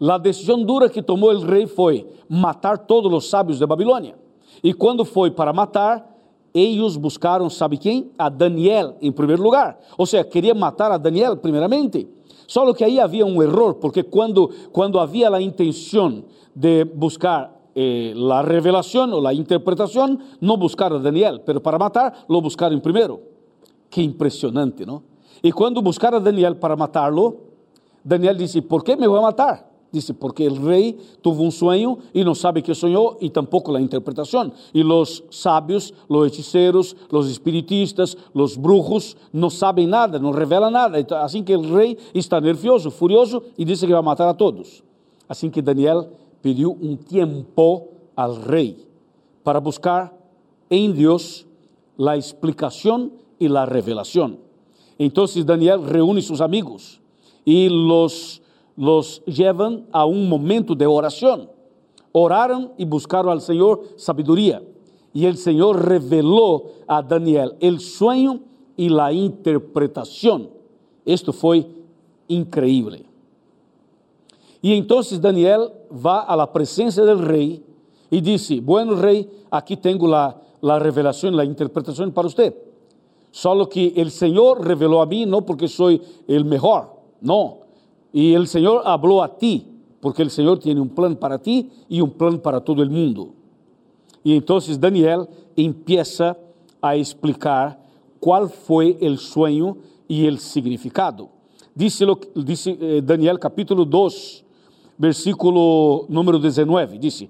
A 0.00 0.18
decisão 0.18 0.62
dura 0.62 0.88
que 0.88 1.02
tomou 1.02 1.32
o 1.32 1.44
rei 1.44 1.66
foi 1.66 2.06
matar 2.28 2.78
todos 2.78 3.12
os 3.12 3.30
sábios 3.30 3.58
de 3.58 3.66
Babilônia. 3.66 4.16
E 4.62 4.72
quando 4.72 5.04
foi 5.04 5.30
para 5.30 5.52
matar, 5.52 6.13
eles 6.54 6.96
buscaram, 6.96 7.50
sabe 7.50 7.76
quem? 7.76 8.12
A 8.16 8.28
Daniel 8.28 8.96
em 9.02 9.10
primeiro 9.10 9.42
lugar. 9.42 9.76
Ou 9.98 10.06
seja, 10.06 10.22
queria 10.22 10.54
matar 10.54 10.92
a 10.92 10.96
Daniel 10.96 11.36
primeiramente. 11.36 12.06
Só 12.46 12.72
que 12.72 12.84
aí 12.84 13.00
havia 13.00 13.26
um 13.26 13.42
erro, 13.42 13.74
porque 13.74 14.02
quando, 14.02 14.50
quando 14.70 15.00
havia 15.00 15.28
a 15.30 15.42
intenção 15.42 16.24
de 16.54 16.84
buscar 16.84 17.52
eh, 17.74 18.14
a 18.30 18.42
revelação 18.42 19.10
ou 19.10 19.26
a 19.26 19.34
interpretação, 19.34 20.18
não 20.40 20.56
buscaram 20.56 20.96
a 20.96 20.98
Daniel, 21.00 21.40
mas 21.44 21.58
para 21.58 21.78
matar, 21.78 22.24
lo 22.28 22.40
buscaram 22.40 22.78
primeiro. 22.78 23.20
Que 23.90 24.02
impressionante, 24.02 24.86
não? 24.86 25.02
E 25.42 25.52
quando 25.52 25.82
buscaram 25.82 26.18
a 26.18 26.20
Daniel 26.20 26.54
para 26.56 26.76
matá-lo, 26.76 27.40
Daniel 28.04 28.34
disse: 28.34 28.60
Por 28.60 28.84
que 28.84 28.94
me 28.94 29.08
vou 29.08 29.20
matar? 29.20 29.73
Dice, 29.94 30.12
porque 30.12 30.44
el 30.44 30.56
rey 30.56 30.98
tuvo 31.22 31.44
un 31.44 31.52
sueño 31.52 31.98
y 32.12 32.24
no 32.24 32.34
sabe 32.34 32.64
qué 32.64 32.74
soñó 32.74 33.16
y 33.20 33.30
tampoco 33.30 33.70
la 33.70 33.80
interpretación. 33.80 34.52
Y 34.72 34.82
los 34.82 35.22
sabios, 35.30 35.94
los 36.08 36.26
hechiceros, 36.26 36.96
los 37.12 37.30
espiritistas, 37.30 38.18
los 38.32 38.58
brujos 38.60 39.16
no 39.30 39.50
saben 39.50 39.90
nada, 39.90 40.18
no 40.18 40.32
revelan 40.32 40.72
nada. 40.72 40.98
Así 41.22 41.42
que 41.42 41.52
el 41.52 41.70
rey 41.70 41.96
está 42.12 42.40
nervioso, 42.40 42.90
furioso 42.90 43.44
y 43.56 43.64
dice 43.64 43.86
que 43.86 43.92
va 43.92 44.00
a 44.00 44.02
matar 44.02 44.26
a 44.26 44.36
todos. 44.36 44.82
Así 45.28 45.48
que 45.48 45.62
Daniel 45.62 46.08
pidió 46.42 46.70
un 46.70 46.96
tiempo 46.96 47.90
al 48.16 48.42
rey 48.42 48.84
para 49.44 49.60
buscar 49.60 50.12
en 50.70 50.92
Dios 50.92 51.46
la 51.96 52.16
explicación 52.16 53.12
y 53.38 53.46
la 53.46 53.64
revelación. 53.64 54.40
Entonces 54.98 55.46
Daniel 55.46 55.86
reúne 55.86 56.20
sus 56.20 56.40
amigos 56.40 57.00
y 57.44 57.68
los 57.68 58.42
los 58.76 59.24
llevan 59.24 59.86
a 59.92 60.04
un 60.04 60.28
momento 60.28 60.74
de 60.74 60.86
oración. 60.86 61.50
Oraron 62.12 62.72
y 62.76 62.84
buscaron 62.84 63.32
al 63.32 63.40
Señor 63.40 63.82
sabiduría. 63.96 64.62
Y 65.12 65.26
el 65.26 65.36
Señor 65.36 65.86
reveló 65.86 66.64
a 66.86 67.02
Daniel 67.02 67.54
el 67.60 67.80
sueño 67.80 68.40
y 68.76 68.88
la 68.88 69.12
interpretación. 69.12 70.50
Esto 71.04 71.32
fue 71.32 71.66
increíble. 72.28 73.06
Y 74.60 74.72
entonces 74.74 75.20
Daniel 75.20 75.70
va 76.04 76.20
a 76.20 76.36
la 76.36 76.52
presencia 76.52 77.04
del 77.04 77.18
rey 77.18 77.62
y 78.10 78.20
dice, 78.20 78.60
bueno 78.60 78.96
rey, 78.96 79.28
aquí 79.50 79.76
tengo 79.76 80.08
la, 80.08 80.40
la 80.62 80.78
revelación, 80.78 81.36
la 81.36 81.44
interpretación 81.44 82.12
para 82.12 82.28
usted. 82.28 82.54
Solo 83.30 83.68
que 83.68 83.92
el 83.96 84.10
Señor 84.10 84.66
reveló 84.66 85.02
a 85.02 85.06
mí 85.06 85.26
no 85.26 85.44
porque 85.44 85.68
soy 85.68 86.00
el 86.26 86.44
mejor, 86.44 86.92
no, 87.20 87.63
y 88.14 88.32
el 88.32 88.46
Señor 88.46 88.82
habló 88.84 89.24
a 89.24 89.36
ti, 89.36 89.66
porque 90.00 90.22
el 90.22 90.30
Señor 90.30 90.60
tiene 90.60 90.80
un 90.80 90.88
plan 90.88 91.16
para 91.16 91.36
ti 91.36 91.68
y 91.88 92.00
un 92.00 92.10
plan 92.10 92.38
para 92.38 92.60
todo 92.60 92.80
el 92.80 92.88
mundo. 92.88 93.34
Y 94.22 94.36
entonces 94.36 94.78
Daniel 94.78 95.26
empieza 95.56 96.38
a 96.80 96.94
explicar 96.94 97.76
cuál 98.20 98.48
fue 98.48 98.96
el 99.00 99.18
sueño 99.18 99.76
y 100.06 100.26
el 100.26 100.38
significado. 100.38 101.28
Dice, 101.74 102.06
eh, 102.80 103.02
Daniel 103.04 103.36
capítulo 103.40 103.84
2, 103.84 104.44
versículo 104.96 106.06
número 106.08 106.38
19, 106.38 107.00
dice, 107.00 107.28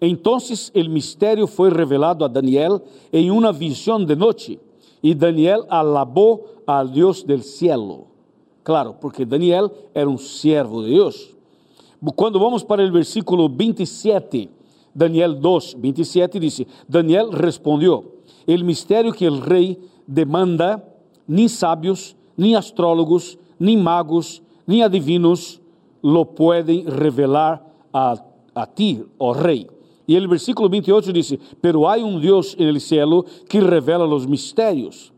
entonces 0.00 0.70
el 0.72 0.88
misterio 0.88 1.46
fue 1.46 1.68
revelado 1.68 2.24
a 2.24 2.28
Daniel 2.30 2.80
en 3.12 3.30
una 3.30 3.52
visión 3.52 4.06
de 4.06 4.16
noche, 4.16 4.58
y 5.02 5.14
Daniel 5.14 5.64
alabó 5.68 6.40
al 6.66 6.90
Dios 6.90 7.26
del 7.26 7.42
cielo. 7.42 8.11
Claro, 8.62 8.94
porque 9.00 9.24
Daniel 9.24 9.70
era 9.92 10.08
um 10.08 10.16
servo 10.18 10.82
de 10.82 10.90
Deus. 10.90 11.34
Quando 12.14 12.38
vamos 12.38 12.62
para 12.62 12.84
o 12.84 12.92
versículo 12.92 13.48
27, 13.48 14.48
Daniel 14.94 15.34
2, 15.34 15.74
27 15.78 16.38
diz: 16.38 16.62
Daniel 16.88 17.30
respondeu: 17.30 18.18
El 18.46 18.64
mistério 18.64 19.12
que 19.12 19.26
o 19.26 19.40
rei 19.40 19.78
demanda, 20.06 20.82
nem 21.26 21.48
sábios, 21.48 22.16
nem 22.36 22.54
astrólogos, 22.54 23.38
nem 23.58 23.76
magos, 23.76 24.42
nem 24.66 24.82
adivinos 24.82 25.60
lo 26.02 26.24
podem 26.24 26.84
revelar 26.84 27.64
a, 27.92 28.16
a 28.54 28.66
ti, 28.66 29.04
ó 29.18 29.32
rei. 29.32 29.68
E 30.06 30.18
o 30.18 30.28
versículo 30.28 30.68
28 30.68 31.12
diz: 31.12 31.34
Pero 31.60 31.86
há 31.86 31.96
um 31.96 32.20
Deus 32.20 32.56
no 32.56 32.80
cielo 32.80 33.24
que 33.48 33.58
revela 33.58 34.06
os 34.06 34.26
mistérios 34.26 35.11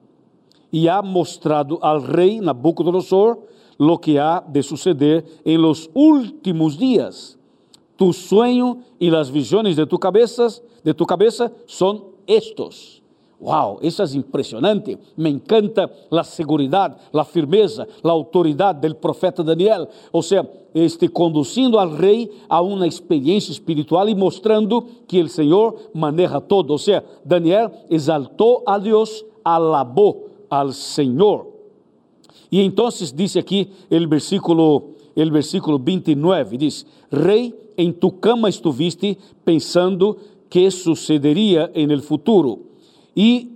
y 0.75 0.89
ha 0.89 1.03
mostrado 1.03 1.79
al 1.81 2.03
rey 2.03 2.41
Nabucodonosor 2.41 3.39
lo 3.79 4.01
que 4.01 4.19
ha 4.19 4.45
de 4.49 4.61
suceder 4.61 5.25
en 5.45 5.63
los 5.63 5.89
últimos 5.95 6.77
días. 6.77 7.39
Tu 7.95 8.13
sueño 8.13 8.79
y 8.99 9.09
las 9.09 9.31
visiones 9.31 9.77
de 9.77 9.87
tu 9.87 10.01
cabeza, 10.01 10.49
de 10.83 10.93
tu 10.93 11.07
cabeza 11.07 11.53
son 11.67 12.03
estos. 12.27 13.01
Wow, 13.41 13.79
isso 13.83 14.03
é 14.03 14.17
impressionante. 14.17 14.99
Me 15.17 15.31
encanta 15.31 15.89
a 16.11 16.25
segurança, 16.25 16.97
a 17.13 17.25
firmeza, 17.25 17.87
a 18.03 18.11
autoridade 18.11 18.89
do 18.89 18.97
profeta 18.97 19.45
Daniel. 19.45 19.87
Ou 20.13 20.23
seja, 20.23 20.49
este 20.75 21.07
conduzindo 21.07 21.79
al 21.79 21.95
rei 21.95 22.33
a 22.49 22.61
uma 22.61 22.89
experiência 22.89 23.53
espiritual 23.53 24.09
e 24.09 24.15
mostrando 24.15 24.85
que 25.07 25.23
o 25.23 25.29
Senhor 25.29 25.91
maneja 25.95 26.41
todo. 26.41 26.73
Ou 26.73 26.79
seja, 26.79 27.05
Daniel 27.25 27.71
exaltou 27.89 28.65
a 28.67 28.77
Deus, 28.77 29.25
alabou 29.45 30.24
al 30.49 30.75
Señor. 30.75 31.53
Y 32.51 32.61
entonces 32.61 33.15
dice 33.15 33.41
aquí 33.41 33.69
el 33.91 34.07
versículo, 34.07 34.91
el 35.17 35.31
versículo 35.31 35.79
29, 35.79 36.57
dice, 36.59 36.87
Rey, 37.11 37.55
en 37.77 37.95
tu 37.95 38.21
cama 38.21 38.49
estuviste 38.49 39.19
pensando 39.43 40.17
que 40.49 40.71
sucedería 40.71 41.71
en 41.75 41.91
el 41.91 42.01
futuro. 42.01 42.61
Y 43.15 43.51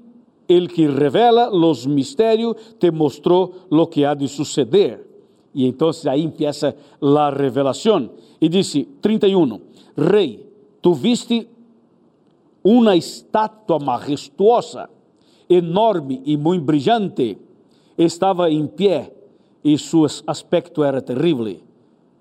el 0.49 0.73
que 0.73 0.89
revela 0.89 1.51
los 1.51 1.87
misterios 1.87 2.57
te 2.79 2.91
mostró 2.91 3.53
lo 3.71 3.89
que 3.89 4.07
ha 4.07 4.15
de 4.15 4.27
suceder. 4.27 5.07
Y 5.55 5.67
entonces 5.67 6.07
ahí 6.07 6.23
empieza 6.25 6.75
la 7.01 7.31
revelación. 7.31 8.13
Y 8.41 8.49
dice 8.49 8.87
31, 9.01 9.61
Rey, 9.97 10.45
tu 10.81 10.95
viste 10.95 11.49
uma 12.63 12.95
estátua 12.95 13.79
majestuosa, 13.79 14.91
enorme 15.49 16.23
e 16.25 16.37
muito 16.37 16.65
brilhante, 16.65 17.39
estava 17.97 18.51
em 18.51 18.67
pé 18.67 19.13
e 19.65 19.77
seu 19.79 20.07
aspecto 20.27 20.83
era 20.83 21.01
terrível. 21.01 21.57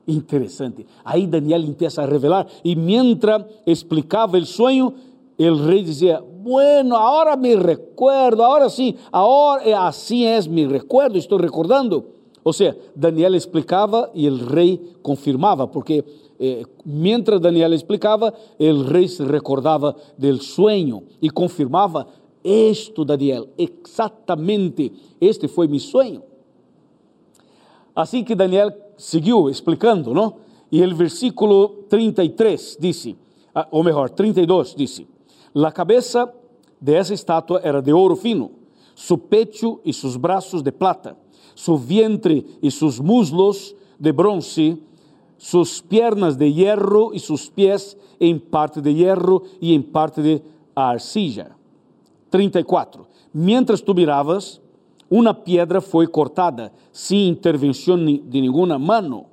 Interessante. 0.08 0.86
Aí 1.04 1.28
Daniel 1.28 1.62
empieza 1.62 2.02
a 2.02 2.06
revelar 2.06 2.48
e 2.64 2.76
mientras 2.76 3.44
explicava 3.66 4.38
o 4.38 4.46
sonho, 4.46 4.94
o 5.38 5.56
rei 5.66 5.84
dizia: 5.84 6.22
Bueno, 6.22 6.96
agora 6.96 7.36
me 7.36 7.56
recuerdo, 7.56 8.42
agora 8.42 8.70
sim, 8.70 8.96
agora 9.12 9.86
assim 9.86 10.24
é, 10.24 10.42
me 10.44 10.66
recuerdo, 10.66 11.18
estou 11.18 11.38
recordando. 11.38 12.06
Ou 12.44 12.54
seja, 12.54 12.78
Daniel 12.96 13.36
explicava 13.36 14.10
e 14.14 14.30
o 14.30 14.38
rei 14.38 14.80
confirmava, 15.02 15.68
porque 15.68 16.06
eh, 16.40 16.64
mientras 16.86 17.42
Daniel 17.42 17.74
explicava, 17.74 18.34
o 18.58 18.84
rei 18.84 19.10
se 19.10 19.22
recordava 19.26 19.94
del 20.18 20.40
sueño 20.40 21.04
e 21.22 21.30
confirmava: 21.30 22.08
Esto, 22.50 23.04
Daniel, 23.04 23.50
exatamente, 23.58 24.94
este 25.20 25.50
foi 25.50 25.68
meu 25.68 25.82
sonho. 25.82 26.24
Assim 27.94 28.24
que 28.24 28.36
Daniel 28.36 28.72
seguiu 28.98 29.50
explicando, 29.50 30.14
não? 30.14 30.38
E 30.72 30.82
o 30.82 30.96
versículo 30.96 31.84
33 31.90 32.78
disse, 32.80 33.18
ah, 33.54 33.68
ou 33.70 33.84
melhor, 33.84 34.10
32 34.12 34.76
disse: 34.76 35.06
La 35.54 35.74
cabeça 35.74 36.34
de 36.80 36.94
essa 36.94 37.14
estátua 37.14 37.60
era 37.64 37.82
de 37.82 37.92
ouro 37.92 38.16
fino, 38.16 38.52
su 38.96 39.18
pecho 39.18 39.82
e 39.84 39.92
seus 39.92 40.16
braços 40.16 40.62
de 40.62 40.72
plata, 40.72 41.18
su 41.54 41.76
vientre 41.76 42.46
e 42.62 42.72
seus 42.72 42.98
muslos 42.98 43.76
de 44.00 44.14
bronce, 44.14 44.82
sus 45.38 45.82
piernas 45.82 46.38
de 46.38 46.50
hierro 46.50 47.12
e 47.14 47.20
sus 47.20 47.50
pies 47.50 47.98
em 48.22 48.40
parte 48.40 48.80
de 48.80 48.94
hierro 48.94 49.44
e 49.60 49.74
em 49.74 49.82
parte 49.82 50.22
de 50.22 50.42
arcilla. 50.74 51.57
34. 52.30 53.08
Mientras 53.34 53.82
tu 53.82 53.94
miravas, 53.94 54.62
uma 55.10 55.34
pedra 55.34 55.80
foi 55.82 56.08
cortada 56.08 56.72
sem 56.92 57.28
intervenção 57.30 57.98
de 57.98 58.42
nenhuma 58.42 58.78
mano 58.78 59.26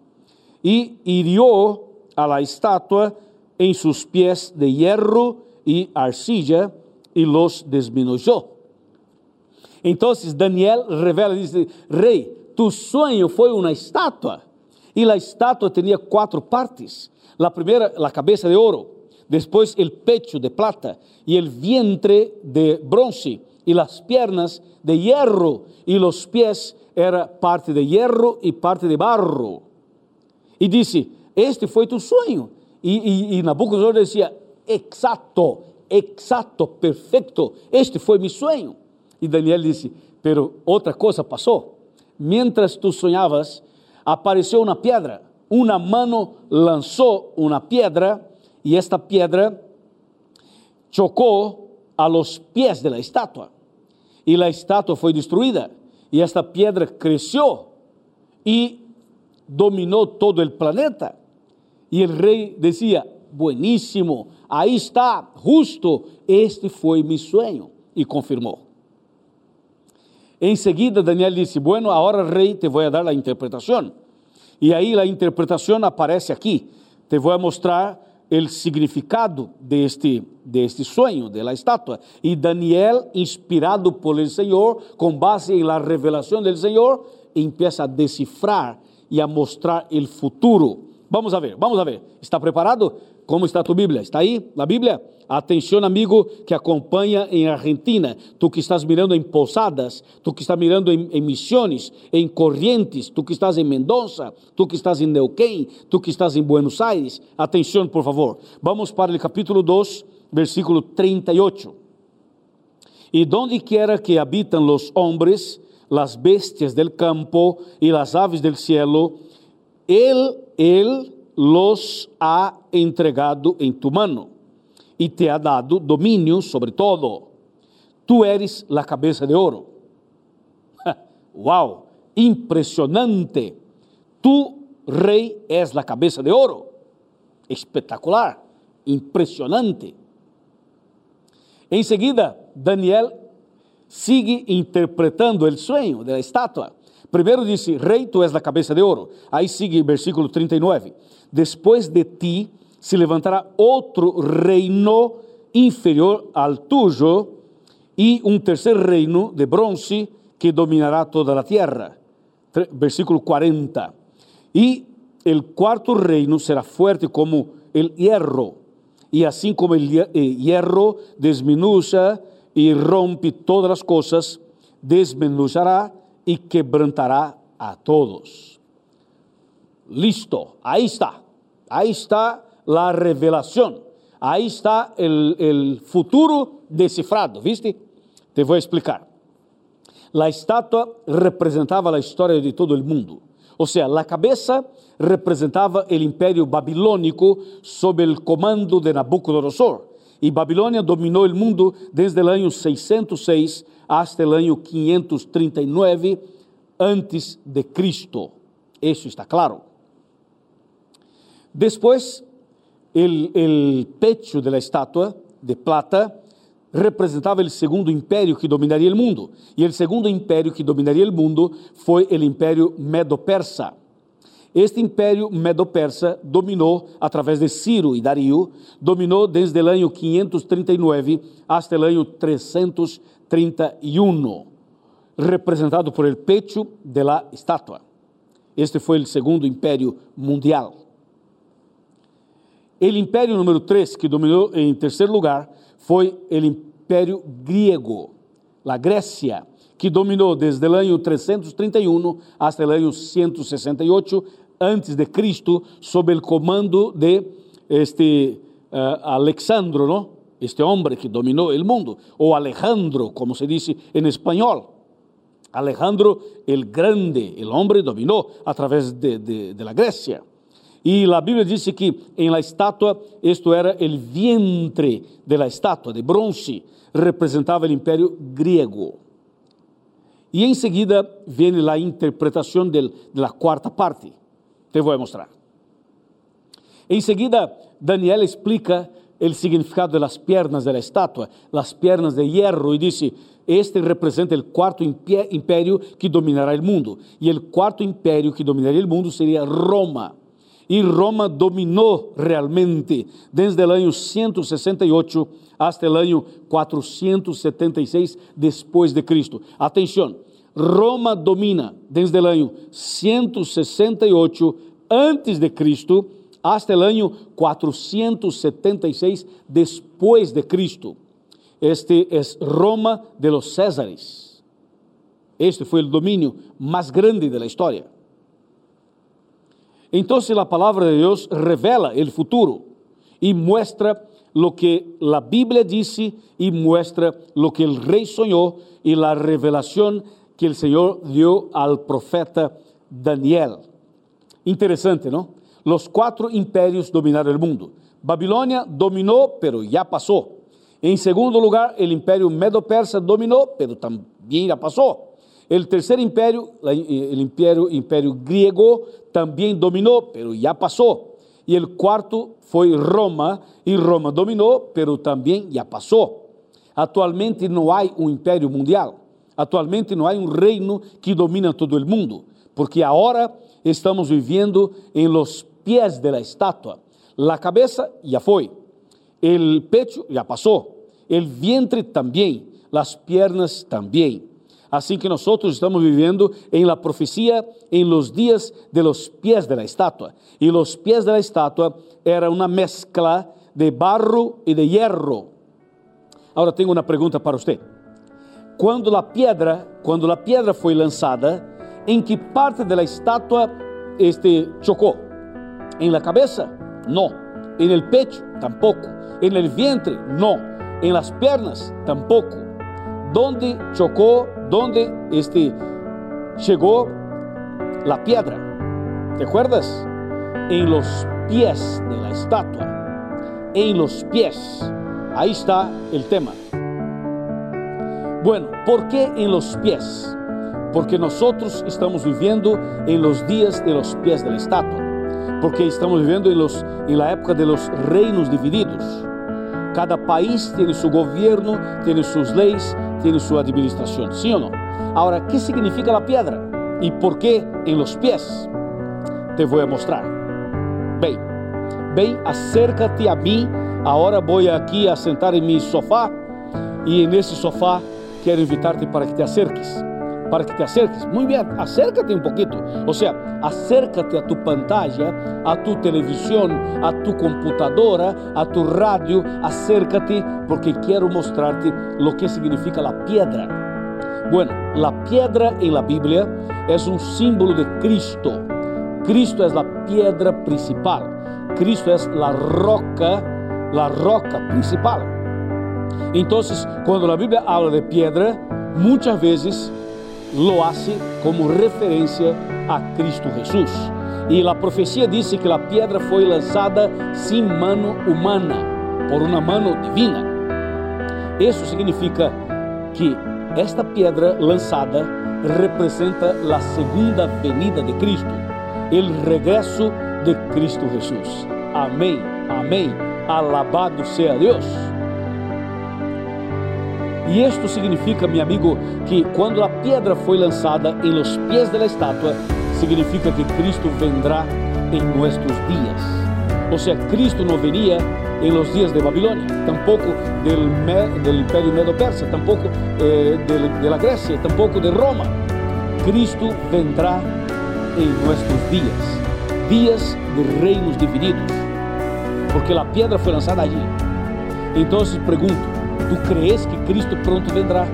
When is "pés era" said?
26.26-27.26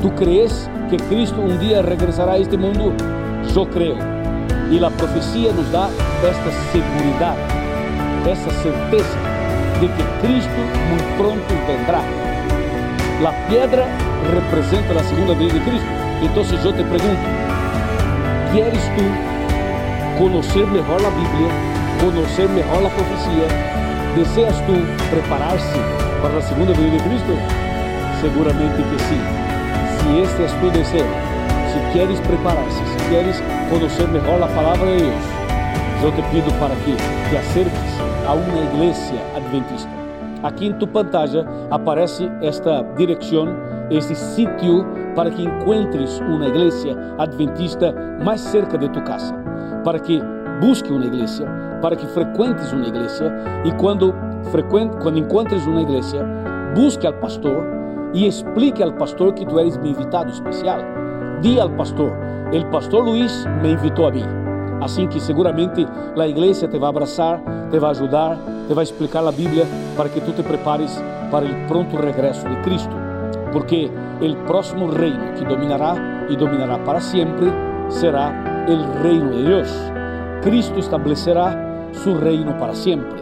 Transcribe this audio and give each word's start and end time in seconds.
Tu 0.00 0.10
crees 0.10 0.70
que 0.90 0.96
Cristo 0.96 1.40
um 1.40 1.56
dia 1.58 1.82
regressará 1.82 2.32
a 2.32 2.38
este 2.38 2.56
mundo? 2.56 2.92
Eu 3.54 3.66
creio. 3.66 3.96
E 4.70 4.84
a 4.84 4.90
profecia 4.90 5.52
nos 5.52 5.68
dá 5.70 5.88
esta 6.22 6.50
segurança, 6.72 7.36
essa 8.28 8.50
certeza 8.62 9.18
de 9.80 9.88
que 9.88 10.26
Cristo 10.26 10.50
muito 10.88 11.16
pronto 11.16 11.54
vendrá. 11.66 12.02
A 13.26 13.32
pedra 13.48 13.86
representa 14.32 15.00
a 15.00 15.04
segunda 15.04 15.34
vinda 15.34 15.54
de 15.54 15.60
Cristo. 15.60 15.86
Então, 16.22 16.42
eu 16.42 16.72
te 16.72 16.82
pergunto: 16.84 17.24
queres 18.52 18.82
tu 18.96 20.18
conhecer 20.18 20.66
melhor 20.66 21.00
a 21.00 21.10
Bíblia, 21.10 21.48
conhecer 22.00 22.48
melhor 22.48 22.86
a 22.86 22.90
profecia? 22.90 23.83
Deseas 24.14 24.60
tu 24.60 24.74
preparar-se 25.10 25.78
para 26.22 26.38
a 26.38 26.42
segunda 26.42 26.72
vinda 26.72 26.96
de 26.96 27.02
Cristo? 27.02 27.32
Seguramente 28.20 28.76
que 28.76 29.02
sim. 29.02 29.20
Se 29.98 30.20
este 30.22 30.42
é 30.44 30.60
tu 30.60 30.70
desejo, 30.70 31.04
se 31.72 31.92
queres 31.92 32.20
preparar-se, 32.20 32.78
se 32.78 33.10
queres 33.10 33.42
conhecer 33.68 34.06
melhor 34.06 34.40
a 34.40 34.46
palavra 34.46 34.86
de 34.86 35.02
Deus, 35.02 35.24
eu 36.04 36.12
te 36.12 36.22
pido 36.30 36.52
para 36.60 36.76
que 36.76 36.94
te 37.28 37.36
acerques 37.36 38.00
a 38.24 38.34
uma 38.34 38.62
igreja 38.62 39.20
adventista. 39.34 39.90
Aqui 40.44 40.68
em 40.68 40.72
tu 40.74 40.86
pantalla 40.86 41.44
aparece 41.72 42.30
esta 42.40 42.84
direção, 42.96 43.48
este 43.90 44.14
sítio 44.14 44.86
para 45.16 45.30
que 45.30 45.42
encontres 45.42 46.20
uma 46.20 46.46
igreja 46.46 46.96
adventista 47.18 47.92
mais 48.24 48.40
cerca 48.40 48.78
de 48.78 48.88
tu 48.90 49.02
casa, 49.02 49.34
para 49.82 49.98
que 49.98 50.22
busque 50.60 50.92
uma 50.92 51.04
igreja, 51.04 51.46
para 51.80 51.96
que 51.96 52.06
frequentes 52.08 52.72
uma 52.72 52.86
igreja 52.86 53.32
e 53.64 53.72
quando 53.72 54.14
frequente, 54.50 54.96
quando 55.02 55.18
encontres 55.18 55.66
uma 55.66 55.82
igreja, 55.82 56.24
busque 56.74 57.06
ao 57.06 57.12
pastor 57.14 57.64
e 58.12 58.26
explique 58.26 58.82
ao 58.82 58.92
pastor 58.92 59.32
que 59.34 59.44
tu 59.44 59.58
eres 59.58 59.76
meu 59.76 59.88
invitado 59.88 60.30
especial. 60.30 60.78
Diga 61.40 61.62
ao 61.62 61.70
pastor, 61.70 62.12
o 62.52 62.70
pastor 62.70 63.04
Luiz 63.04 63.44
me 63.62 63.72
invitou 63.72 64.06
a 64.06 64.10
mim. 64.10 64.24
Assim 64.80 65.08
que 65.08 65.20
seguramente 65.20 65.86
a 66.18 66.28
igreja 66.28 66.68
te 66.68 66.78
vai 66.78 66.88
abraçar, 66.88 67.40
te 67.70 67.78
vai 67.78 67.90
ajudar, 67.90 68.38
te 68.68 68.74
vai 68.74 68.84
explicar 68.84 69.26
a 69.26 69.32
Bíblia 69.32 69.66
para 69.96 70.08
que 70.08 70.20
tu 70.20 70.32
te 70.32 70.42
prepares 70.42 71.02
para 71.30 71.44
o 71.44 71.66
pronto 71.66 71.96
regresso 71.96 72.48
de 72.48 72.56
Cristo. 72.62 72.94
Porque 73.52 73.90
o 74.20 74.46
próximo 74.46 74.86
reino 74.86 75.32
que 75.34 75.44
dominará 75.44 75.94
e 76.28 76.36
dominará 76.36 76.78
para 76.78 77.00
sempre 77.00 77.52
será 77.88 78.32
o 78.68 79.02
reino 79.02 79.30
de 79.32 79.44
Deus. 79.44 79.70
Cristo 80.44 80.78
estabelecerá 80.78 81.90
su 81.92 82.18
reino 82.18 82.52
para 82.58 82.74
sempre. 82.74 83.18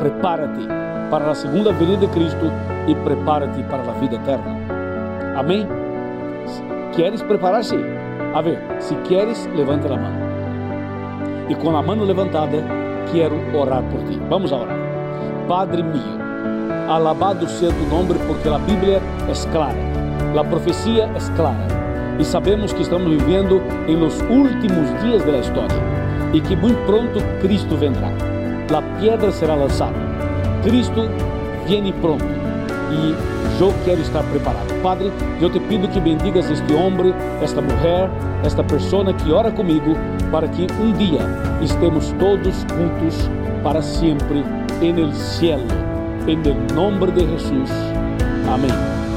Prepárate 0.00 0.68
para 1.10 1.30
a 1.30 1.34
segunda 1.34 1.72
venida 1.72 2.00
de 2.00 2.08
Cristo 2.08 2.52
e 2.86 2.94
prepárate 2.94 3.62
para 3.64 3.82
a 3.90 3.94
vida 3.94 4.16
eterna. 4.16 4.54
Amém? 5.34 5.66
¿Queres 6.94 7.22
preparar-se? 7.22 7.74
A 8.34 8.42
ver, 8.42 8.58
se 8.80 8.94
queres, 8.96 9.48
levanta 9.56 9.94
a 9.94 9.96
mão 9.96 10.12
e 11.48 11.54
com 11.54 11.74
a 11.74 11.82
mão 11.82 12.04
levantada 12.04 12.62
quero 13.10 13.34
orar 13.56 13.82
por 13.84 14.02
ti. 14.04 14.20
Vamos 14.28 14.52
a 14.52 14.56
orar. 14.56 14.76
Padre 15.48 15.82
mío, 15.82 16.20
alabado 16.86 17.48
seja 17.48 17.72
tu 17.72 17.86
nome 17.86 18.12
porque 18.26 18.46
a 18.46 18.58
Bíblia 18.58 19.00
é 19.26 19.50
clara, 19.50 19.78
a 20.38 20.44
profecia 20.44 21.04
é 21.04 21.34
clara 21.34 21.66
e 22.18 22.24
sabemos 22.26 22.74
que 22.74 22.82
estamos 22.82 23.08
vivendo 23.08 23.62
em 23.86 23.96
los 23.96 24.20
últimos 24.28 25.02
dias 25.02 25.24
da 25.24 25.38
história 25.38 25.87
e 26.32 26.40
que 26.40 26.56
muito 26.56 26.78
pronto 26.86 27.20
Cristo 27.40 27.76
vendrá. 27.76 28.08
A 28.74 28.82
pedra 29.00 29.32
será 29.32 29.54
lançada. 29.54 29.96
Cristo 30.62 31.08
viene 31.66 31.92
pronto 31.92 32.24
e 32.90 33.38
eu 33.60 33.74
quero 33.84 34.00
estar 34.00 34.22
preparado. 34.24 34.68
Padre, 34.82 35.12
eu 35.40 35.50
te 35.50 35.58
pido 35.60 35.88
que 35.88 36.00
bendigas 36.00 36.50
este 36.50 36.72
homem, 36.74 37.14
esta 37.42 37.60
mulher, 37.60 38.10
esta 38.44 38.62
pessoa 38.62 39.12
que 39.12 39.32
ora 39.32 39.50
comigo, 39.50 39.96
para 40.30 40.48
que 40.48 40.66
um 40.80 40.92
dia 40.92 41.20
estemos 41.62 42.14
todos 42.18 42.54
juntos 42.70 43.28
para 43.62 43.82
sempre 43.82 44.44
en 44.80 44.98
el 44.98 45.12
cielo. 45.14 45.66
En 46.26 46.44
el 46.44 46.74
nombre 46.74 47.10
de 47.10 47.26
Jesús. 47.26 47.70
Amém. 48.46 49.07